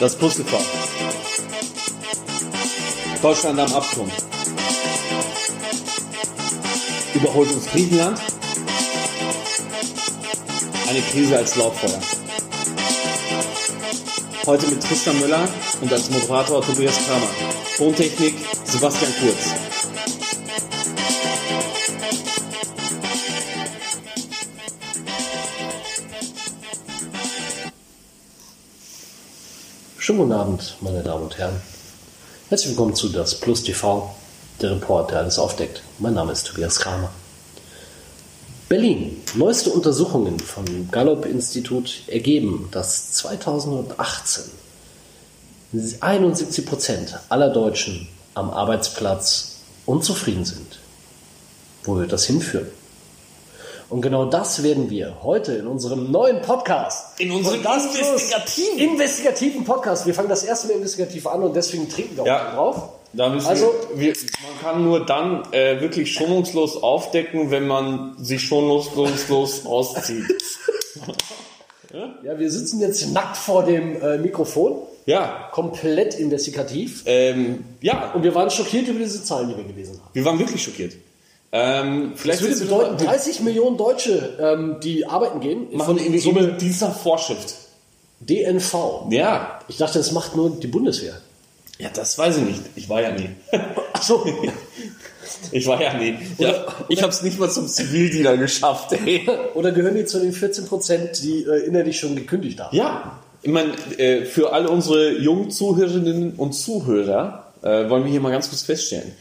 [0.00, 0.58] Das TV.
[3.20, 4.10] Deutschland am Abgrund.
[7.12, 8.18] Überholt uns Griechenland.
[10.88, 12.00] Eine Krise als Lauffeuer.
[14.46, 15.46] Heute mit Tristan Müller
[15.82, 17.28] und als Moderator Tobias Kramer.
[17.76, 19.69] Tontechnik Sebastian Kurz.
[30.10, 31.60] Schönen guten Abend, meine Damen und Herren.
[32.48, 34.12] Herzlich willkommen zu Das Plus TV,
[34.60, 35.84] der Report, der alles aufdeckt.
[36.00, 37.12] Mein Name ist Tobias Kramer.
[38.68, 39.22] Berlin.
[39.34, 44.42] Neueste Untersuchungen vom Gallup-Institut ergeben, dass 2018
[46.00, 50.80] 71 Prozent aller Deutschen am Arbeitsplatz unzufrieden sind.
[51.84, 52.66] Wo wird das hinführen?
[53.90, 57.20] Und genau das werden wir heute in unserem neuen Podcast.
[57.20, 60.06] In unserem investigativen- investigativen Podcast.
[60.06, 62.54] Wir fangen das erste Mal investigativ an und deswegen trinken wir auch Ja.
[62.54, 62.88] drauf.
[63.44, 69.26] Also- wir, wir, man kann nur dann äh, wirklich schonungslos aufdecken, wenn man sich schonungslos
[69.66, 70.24] auszieht.
[72.22, 77.02] Ja, wir sitzen jetzt nackt vor dem äh, Mikrofon, Ja, komplett investigativ.
[77.06, 80.10] ähm, ja, Und wir waren schockiert über diese Zahlen, die wir gelesen haben.
[80.12, 80.92] wir waren wirklich schockiert.
[81.52, 85.40] Ähm, Das vielleicht würde willst du bedeuten, noch mal- 30 Millionen Deutsche, ähm, die arbeiten
[85.40, 87.54] gehen, machen von in, so eine dieser Vorschrift.
[88.20, 89.06] DNV.
[89.10, 91.14] Ja, Ich dachte, das macht nur die Bundeswehr.
[91.78, 92.60] ja, das weiß ich nicht.
[92.76, 93.30] Ich war ja nie.
[93.92, 94.24] Achso,
[95.52, 96.16] Ich war ja nie.
[96.38, 98.92] Ja, ich habe es nicht mal zum Zivildiener geschafft.
[98.92, 99.26] Ey.
[99.54, 102.76] oder gehören die zu den 14 Prozent, die äh, innerlich schon gekündigt haben?
[102.76, 108.20] Ja, ich meine, äh, für alle unsere jungen Zuhörerinnen und Zuhörer äh, wollen wir hier
[108.20, 109.12] mal ganz kurz feststellen.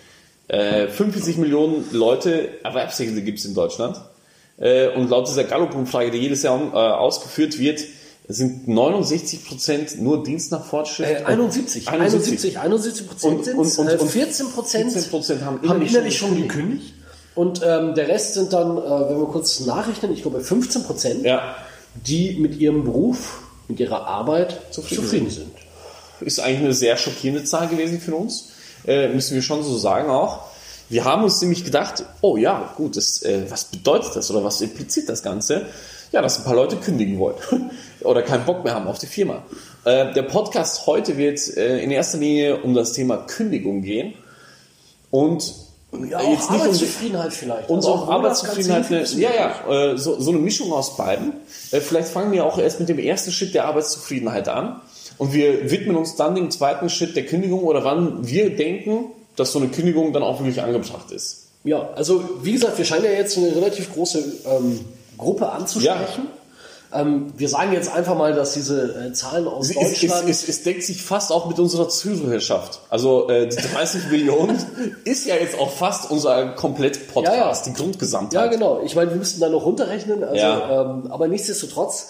[0.49, 4.01] Äh, 45 Millionen Leute, Erwerbstätige gibt es in Deutschland.
[4.57, 7.79] Äh, und laut dieser Gallup-Umfrage, die jedes Jahr äh, ausgeführt wird,
[8.27, 11.07] sind 69 Prozent nur Dienst nach Fortschritt.
[11.21, 15.67] Äh, 71, 71, 71 Prozent Und- sind und- und- äh, und 14 Prozent 14% haben
[15.69, 16.93] haben innerlich schon gekündigt.
[17.35, 21.23] Und ähm, der Rest sind dann, äh, wenn wir kurz nachrechnen, ich glaube 15 Prozent,
[21.25, 21.55] Ja,
[21.95, 25.47] die mit ihrem Beruf, mit ihrer Arbeit Zufrieden zufrieden, sind.
[26.21, 28.49] ist eigentlich eine sehr schockierende Zahl gewesen für uns,
[28.85, 30.49] äh, müssen wir schon so sagen auch.
[30.89, 34.59] Wir haben uns nämlich gedacht, oh ja, gut, das, äh, was bedeutet das oder was
[34.61, 35.67] impliziert das Ganze?
[36.11, 37.37] Ja, dass ein paar Leute kündigen wollen
[38.01, 39.43] oder keinen Bock mehr haben auf die Firma.
[39.85, 44.15] Äh, der Podcast heute wird äh, in erster Linie um das Thema Kündigung gehen
[45.11, 45.53] und
[46.09, 47.69] Ja, auch jetzt nicht Arbeitszufriedenheit vielleicht.
[47.69, 51.33] und Also auch Arbeitszufriedenheit, eine, ja, ja, äh, so, so eine Mischung aus beiden.
[51.47, 54.81] Vielleicht fangen wir auch erst mit dem ersten Schritt der Arbeitszufriedenheit an
[55.19, 59.51] und wir widmen uns dann dem zweiten Schritt der Kündigung oder wann wir denken, dass
[59.51, 61.45] so eine Kündigung dann auch wirklich angebracht ist.
[61.63, 64.79] Ja, also wie gesagt, wir scheinen ja jetzt eine relativ große ähm,
[65.17, 66.27] Gruppe anzusprechen.
[66.91, 70.27] Ähm, wir sagen jetzt einfach mal, dass diese äh, Zahlen aus Es, es, Deutschland...
[70.29, 72.79] es, es deckt sich fast auch mit unserer Zuhörerschaft.
[72.89, 74.57] Also äh, die 30 Millionen
[75.03, 77.61] ist ja jetzt auch fast unser Komplett-Podcast, Ja, ja.
[77.67, 78.33] die Grundgesamtheit.
[78.33, 78.81] Ja, genau.
[78.83, 80.23] Ich meine, wir müssten da noch runterrechnen.
[80.23, 80.81] Also, Ja.
[80.81, 82.07] ähm, aber nichtsdestotrotz,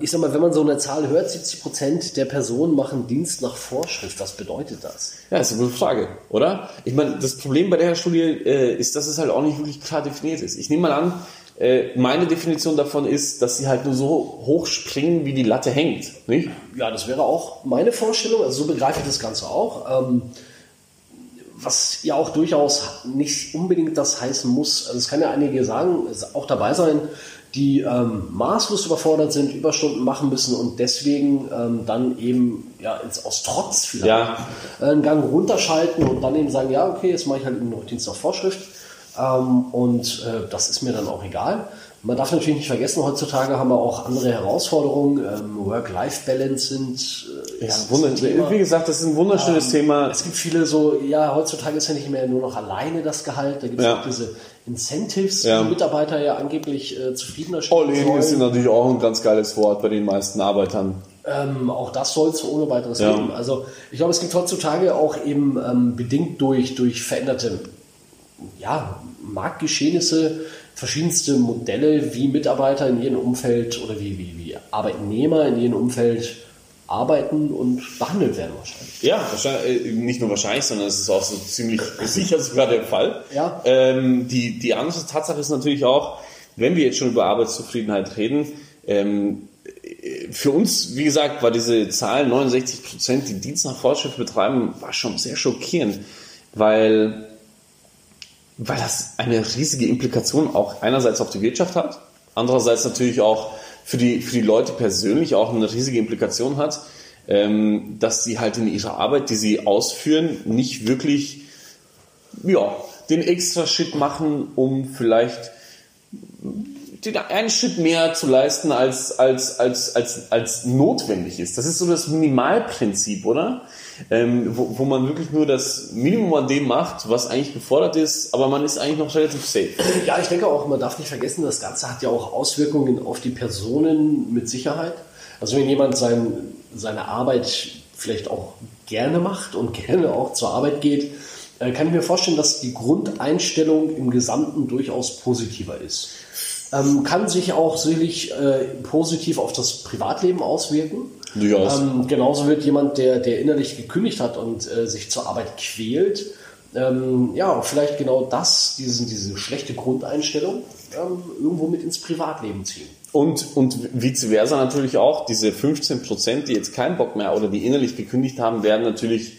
[0.00, 3.40] ich sag mal, wenn man so eine Zahl hört, 70 Prozent der Personen machen Dienst
[3.42, 4.18] nach Vorschrift.
[4.18, 5.12] Was bedeutet das?
[5.30, 6.70] Ja, ist eine gute Frage, oder?
[6.84, 9.80] Ich meine, das Problem bei der Studie äh, ist, dass es halt auch nicht wirklich
[9.80, 10.56] klar definiert ist.
[10.56, 11.12] Ich nehme mal an,
[11.58, 15.70] äh, meine Definition davon ist, dass sie halt nur so hoch springen, wie die Latte
[15.70, 16.28] hängt.
[16.28, 16.48] Nicht?
[16.76, 18.42] Ja, das wäre auch meine Vorstellung.
[18.42, 20.08] Also so begreife ich das Ganze auch.
[20.10, 20.22] Ähm,
[21.56, 24.86] was ja auch durchaus nicht unbedingt das heißen muss.
[24.86, 27.00] Also es kann ja einige sagen, auch dabei sein,
[27.54, 33.24] die ähm, maßlos überfordert sind, Überstunden machen müssen und deswegen ähm, dann eben ja ins,
[33.24, 34.36] aus Trotz vielleicht Ja.
[34.80, 38.08] einen Gang runterschalten und dann eben sagen, ja okay, jetzt mache ich halt noch Dienst
[38.08, 38.58] auf Vorschrift
[39.18, 41.68] ähm, und äh, das ist mir dann auch egal.
[42.06, 45.24] Man darf natürlich nicht vergessen, heutzutage haben wir auch andere Herausforderungen.
[45.24, 47.26] Ähm, Work-Life-Balance sind
[47.62, 48.50] äh, Ja, Thema.
[48.50, 50.10] wie gesagt, das ist ein wunderschönes Thema.
[50.10, 53.62] Es gibt viele so, ja, heutzutage ist ja nicht mehr nur noch alleine das Gehalt,
[53.62, 54.00] da gibt es Ja.
[54.00, 54.36] auch diese
[54.66, 55.62] Incentives, Ja.
[55.62, 58.18] die Mitarbeiter ja angeblich äh, zufriedener All in sollen.
[58.18, 60.96] ist natürlich auch ein ganz geiles Wort bei den meisten Arbeitern.
[61.26, 63.14] Ähm, auch das soll es ohne weiteres Ja.
[63.14, 63.30] geben.
[63.32, 67.60] Also ich glaube, es gibt heutzutage auch eben ähm, bedingt durch, durch veränderte
[68.60, 70.40] ja, Marktgeschehnisse
[70.74, 76.36] verschiedenste Modelle, wie Mitarbeiter in jedem Umfeld oder wie, wie, wie Arbeitnehmer in jedem Umfeld
[76.86, 79.02] arbeiten und behandelt werden wahrscheinlich.
[79.02, 82.84] Ja, wahrscheinlich, äh, nicht nur wahrscheinlich, sondern es ist auch so ziemlich sicher sogar der
[82.84, 83.24] Fall.
[83.34, 83.62] Ja.
[83.64, 86.20] Ähm, die, die andere Tatsache ist natürlich auch,
[86.56, 88.48] wenn wir jetzt schon über Arbeitszufriedenheit reden,
[88.86, 89.48] ähm,
[89.82, 94.74] äh, für uns, wie gesagt, war diese Zahl 69 Prozent, die Dienst nach Vorschrift betreiben,
[94.80, 96.00] war schon sehr schockierend,
[96.52, 97.28] weil,
[98.56, 102.00] weil das eine riesige Implikation auch einerseits auf die Wirtschaft hat,
[102.34, 103.52] andererseits natürlich auch
[103.84, 106.80] für die, für die Leute persönlich auch eine riesige Implikation hat.
[107.26, 111.42] ähm, dass sie halt in ihrer Arbeit, die sie ausführen, nicht wirklich
[112.42, 112.76] ja,
[113.10, 115.50] den extra Schritt machen, um vielleicht
[116.42, 121.58] den einen Schritt mehr zu leisten, als, als, als, als, als notwendig ist.
[121.58, 123.62] Das ist so das Minimalprinzip, oder?
[124.10, 128.34] Ähm, wo, wo man wirklich nur das Minimum an dem macht, was eigentlich gefordert ist,
[128.34, 129.70] aber man ist eigentlich noch relativ safe.
[130.06, 133.20] Ja, ich denke auch, man darf nicht vergessen, das Ganze hat ja auch Auswirkungen auf
[133.20, 134.94] die Personen mit Sicherheit.
[135.40, 137.46] Also wenn jemand sein, seine Arbeit
[137.96, 138.54] vielleicht auch
[138.86, 141.12] gerne macht und gerne auch zur Arbeit geht,
[141.60, 146.10] äh, kann ich mir vorstellen, dass die Grundeinstellung im Gesamten durchaus positiver ist.
[146.72, 151.02] Ähm, kann sich auch sicherlich äh, positiv auf das Privatleben auswirken.
[151.34, 151.80] Durchaus.
[151.80, 156.26] Ähm, genauso wird jemand, der, der innerlich gekündigt hat und äh, sich zur Arbeit quält,
[156.74, 160.62] ähm, ja, vielleicht genau das, diesen, diese schlechte Grundeinstellung,
[160.96, 162.88] ähm, irgendwo mit ins Privatleben ziehen.
[163.12, 167.46] Und, und vice versa natürlich auch, diese 15 Prozent, die jetzt keinen Bock mehr oder
[167.46, 169.38] die innerlich gekündigt haben, werden natürlich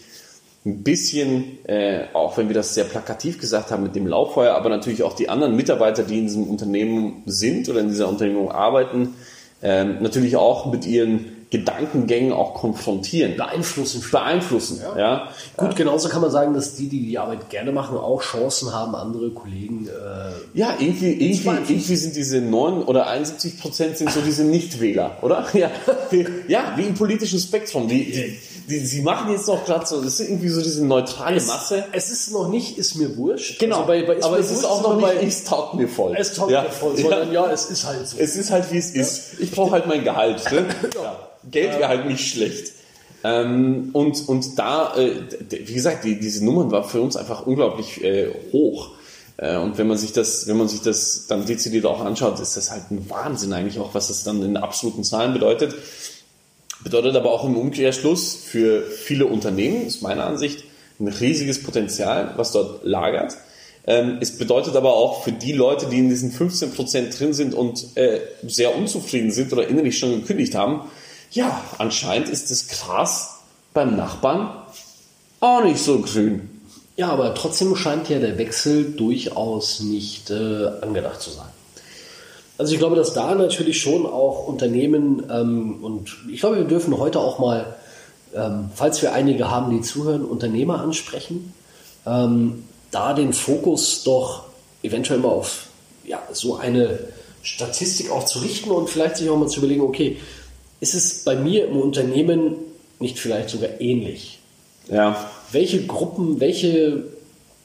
[0.66, 4.68] ein bisschen, äh, auch wenn wir das sehr plakativ gesagt haben mit dem Lauffeuer, aber
[4.68, 9.14] natürlich auch die anderen Mitarbeiter, die in diesem Unternehmen sind oder in dieser Unternehmung arbeiten,
[9.62, 13.36] äh, natürlich auch mit ihren Gedankengängen auch konfrontieren.
[13.36, 14.02] Beeinflussen.
[14.10, 14.98] Beeinflussen, ja.
[14.98, 15.28] ja.
[15.56, 18.96] Gut, genauso kann man sagen, dass die, die die Arbeit gerne machen, auch Chancen haben,
[18.96, 19.86] andere Kollegen.
[19.86, 25.18] Äh, ja, irgendwie, irgendwie, irgendwie sind diese 9 oder 71 Prozent sind so diese Nichtwähler,
[25.22, 25.46] oder?
[25.54, 25.70] Ja,
[26.48, 27.88] ja wie im politischen Spektrum.
[27.88, 31.36] Die, die, die, sie machen jetzt noch gerade so, das ist irgendwie so diese neutrale
[31.36, 31.84] es, Masse.
[31.92, 33.58] Es ist noch nicht, ist mir wurscht.
[33.58, 36.14] Genau, also bei, bei aber es ist auch noch nicht, es taugt mir voll.
[36.18, 36.62] Es taugt ja.
[36.62, 37.46] mir voll, sondern ja.
[37.46, 37.52] ja.
[37.52, 38.16] es ist halt so.
[38.18, 39.40] Es ist halt, wie es ist.
[39.40, 40.50] Ich brauche halt mein Gehalt.
[40.50, 40.66] Ne?
[40.94, 41.28] ja.
[41.50, 42.72] Geld wäre halt nicht schlecht.
[43.24, 45.10] Ähm, und, und da, äh,
[45.50, 48.90] wie gesagt, die, diese Nummern war für uns einfach unglaublich äh, hoch.
[49.36, 52.56] Äh, und wenn man sich das, wenn man sich das dann dezidiert auch anschaut, ist
[52.56, 55.74] das halt ein Wahnsinn eigentlich auch, was das dann in absoluten Zahlen bedeutet.
[56.82, 60.64] Bedeutet aber auch im Umkehrschluss für viele Unternehmen, ist meine Ansicht,
[61.00, 63.36] ein riesiges Potenzial, was dort lagert.
[63.86, 67.96] Ähm, es bedeutet aber auch für die Leute, die in diesen 15% drin sind und
[67.96, 70.82] äh, sehr unzufrieden sind oder innerlich schon gekündigt haben,
[71.30, 73.40] ja, anscheinend ist das Gras
[73.72, 74.50] beim Nachbarn
[75.40, 76.50] auch nicht so grün.
[76.96, 81.46] Ja, aber trotzdem scheint ja der Wechsel durchaus nicht äh, angedacht zu sein.
[82.58, 86.96] Also ich glaube, dass da natürlich schon auch Unternehmen ähm, und ich glaube, wir dürfen
[86.98, 87.76] heute auch mal,
[88.34, 91.52] ähm, falls wir einige haben, die zuhören, Unternehmer ansprechen,
[92.06, 94.44] ähm, da den Fokus doch
[94.82, 95.66] eventuell mal auf
[96.04, 96.98] ja, so eine
[97.42, 100.16] Statistik auch zu richten und vielleicht sich auch mal zu überlegen, okay,
[100.80, 102.56] ist es bei mir im Unternehmen
[102.98, 104.40] nicht vielleicht sogar ähnlich?
[104.88, 105.30] Ja.
[105.52, 107.04] Welche Gruppen, welche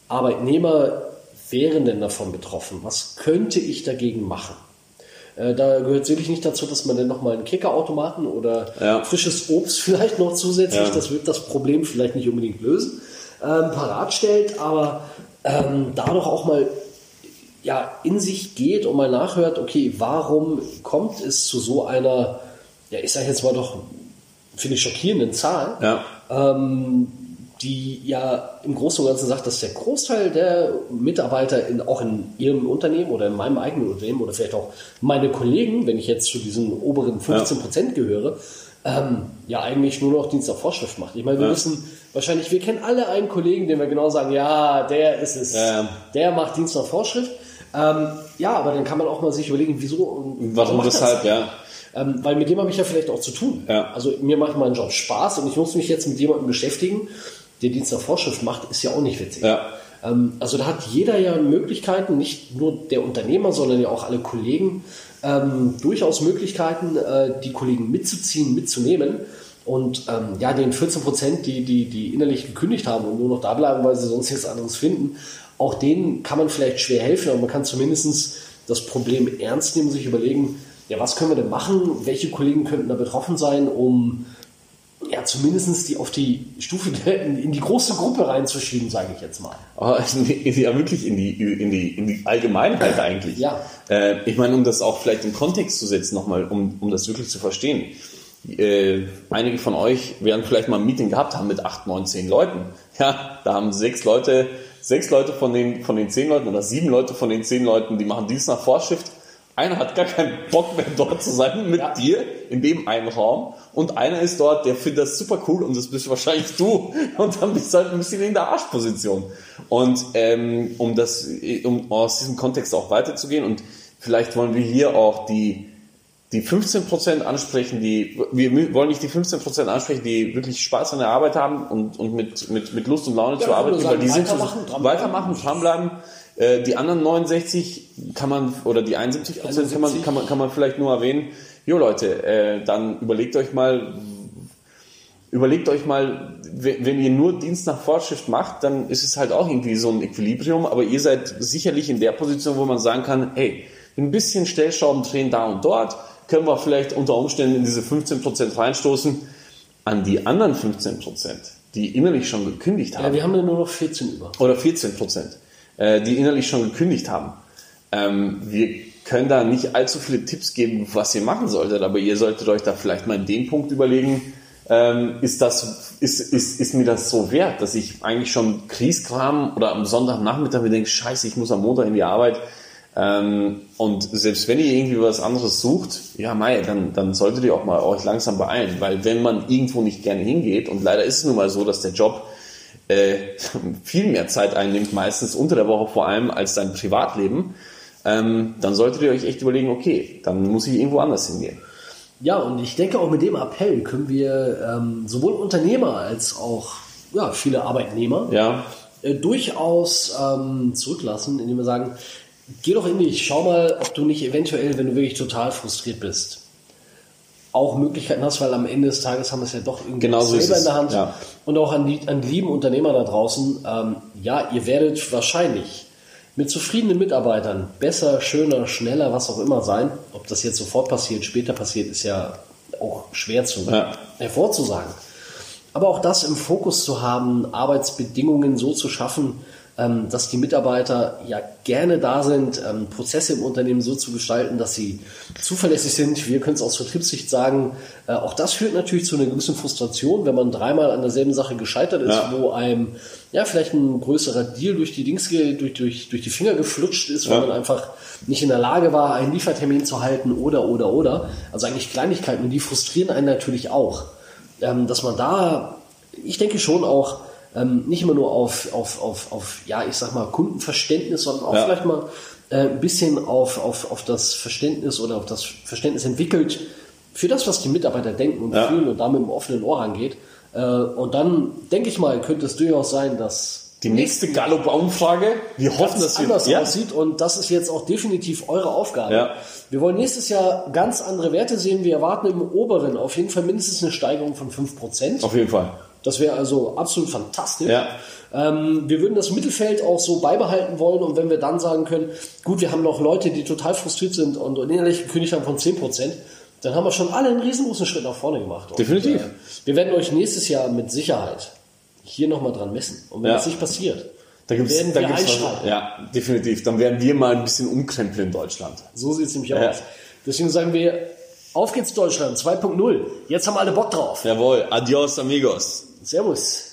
[0.07, 1.03] Arbeitnehmer
[1.49, 2.79] wären denn davon betroffen?
[2.83, 4.55] Was könnte ich dagegen machen?
[5.36, 9.04] Äh, da gehört sicherlich nicht dazu, dass man dann nochmal einen Kickerautomaten oder ja.
[9.04, 10.94] frisches Obst vielleicht noch zusätzlich, Ja.
[10.94, 13.01] das wird das Problem vielleicht nicht unbedingt lösen,
[13.42, 15.04] ähm, parat stellt, aber
[15.44, 16.68] ähm, da doch auch mal
[17.63, 22.39] ja, in sich geht und mal nachhört, okay, warum kommt es zu so einer,
[22.89, 23.77] ja, ich sage jetzt mal doch,
[24.56, 26.04] finde ich schockierenden Zahl, Ja.
[26.30, 27.07] ähm,
[27.62, 32.34] die ja im Großen und Ganzen sagt, dass der Großteil der Mitarbeiter in, auch in
[32.38, 36.27] ihrem Unternehmen oder in meinem eigenen Unternehmen oder vielleicht auch meine Kollegen, wenn ich jetzt
[36.32, 38.38] zu diesen oberen 15 Prozent gehöre,
[38.84, 41.15] ähm, ja eigentlich nur noch Dienst auf Vorschrift macht.
[41.15, 41.51] Ich meine, wir Ja.
[41.53, 45.53] wissen wahrscheinlich, wir kennen alle einen Kollegen, den wir genau sagen, ja, der ist es,
[45.53, 45.88] Ja.
[46.15, 47.32] der macht Dienst auf Vorschrift.
[47.74, 51.00] Ähm, ja, aber dann kann man auch mal sich überlegen, wieso und Warum das?
[51.24, 51.48] ja.
[51.94, 53.65] Ähm, weil mit dem habe ich ja vielleicht auch zu tun.
[53.68, 53.91] Ja.
[53.94, 57.08] Also mir macht mein Job Spaß und ich muss mich jetzt mit jemandem beschäftigen,
[57.62, 59.44] der Dienst nach Vorschrift macht, ist ja auch nicht witzig.
[59.44, 59.68] Ja.
[60.03, 64.20] Ähm, also da hat jeder ja Möglichkeiten, nicht nur der Unternehmer, sondern ja auch alle
[64.20, 64.84] Kollegen,
[65.24, 69.18] ähm, durchaus Möglichkeiten, äh, die Kollegen mitzuziehen, mitzunehmen.
[69.63, 73.41] Und ähm, ja, den 14 Prozent, die, die, die innerlich gekündigt haben und nur noch
[73.41, 75.18] da bleiben, weil sie sonst nichts anderes finden,
[75.60, 79.91] auch denen kann man vielleicht schwer helfen, aber man kann zumindest das Problem ernst nehmen,
[79.91, 80.58] sich überlegen,
[80.89, 82.06] ja, was können wir denn machen?
[82.06, 84.25] Welche Kollegen könnten da betroffen sein, um
[85.12, 89.22] ja, zumindest die auf die Stufe der, in, in die große Gruppe reinzuschieben, sage ich
[89.22, 89.56] jetzt mal.
[89.75, 93.38] Aber in die- ja, wirklich in die, in die, in die Allgemeinheit eigentlich.
[93.38, 93.60] Ja.
[93.89, 97.08] Äh, ich meine, um das auch vielleicht in Kontext zu setzen, nochmal, um, um das
[97.08, 97.91] wirklich zu verstehen.
[98.48, 102.27] Äh, einige von euch werden vielleicht mal ein Meeting gehabt haben mit acht, neun, zehn
[102.27, 102.62] Leuten.
[102.98, 104.48] Ja, da haben sechs Leute,
[104.82, 107.98] sechs Leute von den, von den zehn Leuten oder sieben Leute von den zehn Leuten,
[108.00, 109.12] die machen Dienst nach Vorschrift.
[109.62, 111.94] Einer hat gar keinen Bock mehr dort zu sein mit Ja.
[111.94, 115.77] dir in dem einen Raum und einer ist dort, der findet das super cool und
[115.77, 119.24] das bist wahrscheinlich du und dann bist du halt ein bisschen in der Arschposition.
[119.70, 121.27] Und ähm, um das,
[121.63, 123.62] um aus diesem Kontext auch weiterzugehen und
[124.00, 125.68] vielleicht wollen wir hier auch die
[126.34, 131.10] die 15% ansprechen, die, wir wollen nicht die 15% ansprechen, die wirklich Spaß an der
[131.10, 133.98] Arbeit haben und, und mit, mit, mit Lust und Laune Ja, zur Arbeit gehen, weil
[133.98, 134.84] die sind weitermachen, dranbleiben.
[135.12, 135.91] weitermachen, dranbleiben.
[136.41, 140.03] Äh, die anderen 69 kann man, oder die 71 Prozent kann man, 71.
[140.03, 141.27] kann man, kann man vielleicht nur erwähnen.
[141.67, 143.93] Jo Leute, äh, dann überlegt euch mal,
[145.29, 149.48] überlegt euch mal, wenn ihr nur Dienst nach Vorschrift macht, dann ist es halt auch
[149.48, 153.31] irgendwie so ein Equilibrium, aber ihr seid sicherlich in der Position, wo man sagen kann,
[153.36, 155.95] hey, ein bisschen Stellschrauben drehen da und dort,
[156.27, 159.21] können wir vielleicht unter Umständen in diese 15% reinstoßen.
[159.83, 161.29] An die anderen 15%,
[161.75, 164.31] die innerlich schon gekündigt haben, Ja, wir haben ja nur noch 14 über.
[164.39, 165.38] oder 14 Prozent,
[165.78, 167.34] äh, die innerlich schon gekündigt haben.
[167.92, 168.70] Ähm, wir
[169.04, 172.62] können da nicht allzu viele Tipps geben, was ihr machen solltet, aber ihr solltet euch
[172.62, 174.34] da vielleicht mal in dem Punkt überlegen,
[174.70, 179.54] ähm, ist, das, ist, ist, ist mir das so wert, dass ich eigentlich schon Kriegskram
[179.58, 182.40] oder am Sonntagnachmittag mir denke, scheiße, ich muss am Montag in die Arbeit.
[182.96, 187.54] Ähm, und selbst wenn ihr irgendwie was anderes sucht, ja mei, dann, dann solltet ihr
[187.54, 191.20] auch mal euch langsam beeilen, weil wenn man irgendwo nicht gerne hingeht, und leider ist
[191.20, 192.25] es nun mal so, dass der Job
[192.91, 193.38] äh,
[193.83, 197.55] viel mehr Zeit einnimmt, meistens unter der Woche vor allem, als dein Privatleben,
[198.03, 201.60] ähm, dann solltet ihr euch echt überlegen, okay, dann muss ich irgendwo anders hingehen.
[202.19, 206.74] Ja, und ich denke auch mit dem Appell können wir ähm, sowohl Unternehmer als auch
[207.13, 208.63] ja, viele Arbeitnehmer Ja,
[209.01, 211.95] äh, durchaus ähm, zurücklassen, indem wir sagen,
[212.62, 216.00] geh doch in dich, schau mal, ob du nicht eventuell, wenn du wirklich total frustriert
[216.00, 216.40] bist,
[217.53, 220.22] auch Möglichkeiten hast, weil am Ende des Tages haben wir es ja doch irgendwie Genau
[220.22, 220.91] so ist selber in der Hand.
[220.93, 221.13] ja.
[221.46, 225.88] Und auch an die, an die lieben Unternehmer da draußen, ähm, ja, ihr werdet wahrscheinlich
[226.38, 229.91] mit zufriedenen Mitarbeitern besser, schöner, schneller, was auch immer sein.
[230.13, 232.34] Ob das jetzt sofort passiert, später passiert, ist ja
[232.79, 233.91] auch schwer zu Ja.
[234.17, 234.91] hervorzusagen.
[235.74, 239.41] Aber auch das im Fokus zu haben, Arbeitsbedingungen so zu schaffen,
[239.81, 244.57] ähm, dass die Mitarbeiter ja gerne da sind, ähm, Prozesse im Unternehmen so zu gestalten,
[244.57, 245.00] dass sie
[245.41, 246.27] zuverlässig sind.
[246.29, 247.71] Wir können es aus Vertriebssicht sagen,
[248.07, 251.55] äh, auch das führt natürlich zu einer gewissen Frustration, wenn man dreimal an derselben Sache
[251.55, 252.33] gescheitert ist, Ja.
[252.38, 252.89] wo einem
[253.31, 257.29] ja vielleicht ein größerer Deal durch die Dings, durch, durch, durch die Finger geflutscht ist,
[257.29, 257.47] weil Ja.
[257.47, 257.88] man einfach
[258.27, 261.29] nicht in der Lage war, einen Liefertermin zu halten oder, oder, oder.
[261.51, 264.03] Also eigentlich Kleinigkeiten und die frustrieren einen natürlich auch
[264.61, 265.77] ähm, dass man da,
[266.23, 267.21] ich denke schon auch,
[267.55, 271.53] ähm, nicht immer nur auf, auf, auf, auf, ja, ich sag mal, Kundenverständnis, sondern auch
[271.55, 271.65] Ja.
[271.65, 272.05] vielleicht mal
[272.50, 276.60] äh, ein bisschen auf, auf, auf das Verständnis oder auf das Verständnis entwickelt
[277.13, 278.67] für das, was die Mitarbeiter denken und Ja.
[278.67, 280.15] fühlen und da mit einem offenen Ohr rangeht.
[280.53, 285.25] Äh, und dann, denke ich mal, könnte es durchaus sein, dass die nächste Gallup-Umfrage,
[285.58, 289.13] wir hoffen, dass wir anders ja, aussieht und das ist jetzt auch definitiv eure Aufgabe.
[289.13, 289.29] Ja.
[289.72, 291.84] Wir wollen nächstes Jahr ganz andere Werte sehen.
[291.84, 295.24] Wir erwarten im oberen auf jeden Fall mindestens eine Steigerung von 5%.
[295.24, 295.72] auf jeden Fall.
[296.03, 297.67] Das wäre also absolut fantastisch.
[297.70, 297.88] Ja.
[298.34, 302.10] Ähm, wir würden das Mittelfeld auch so beibehalten wollen und wenn wir dann sagen können,
[302.43, 305.58] gut, wir haben noch Leute, die total frustriert sind und, und innerlich gekündigt haben von
[305.58, 306.12] 10%,
[306.63, 308.70] dann haben wir schon alle einen riesengroßen Schritt nach vorne gemacht.
[308.72, 309.15] Und, Definitiv.
[309.22, 309.29] äh,
[309.65, 311.51] wir werden euch nächstes Jahr mit Sicherheit
[312.03, 313.03] hier nochmal dran messen.
[313.10, 313.36] Und wenn Ja.
[313.38, 314.05] das nicht passiert,
[314.48, 316.63] Da gibt's, werden da wir gibt's was, ja, definitiv.
[316.63, 318.75] Dann werden wir mal ein bisschen umkrempeln in Deutschland.
[318.96, 319.70] So sieht es nämlich Ja.
[319.70, 319.77] aus.
[320.25, 321.08] Deswegen sagen wir,
[321.53, 323.05] auf geht's Deutschland 2.0.
[323.27, 324.24] Jetzt haben alle Bock drauf.
[324.24, 325.88] Jawohl, adios amigos.
[326.03, 326.71] Servus.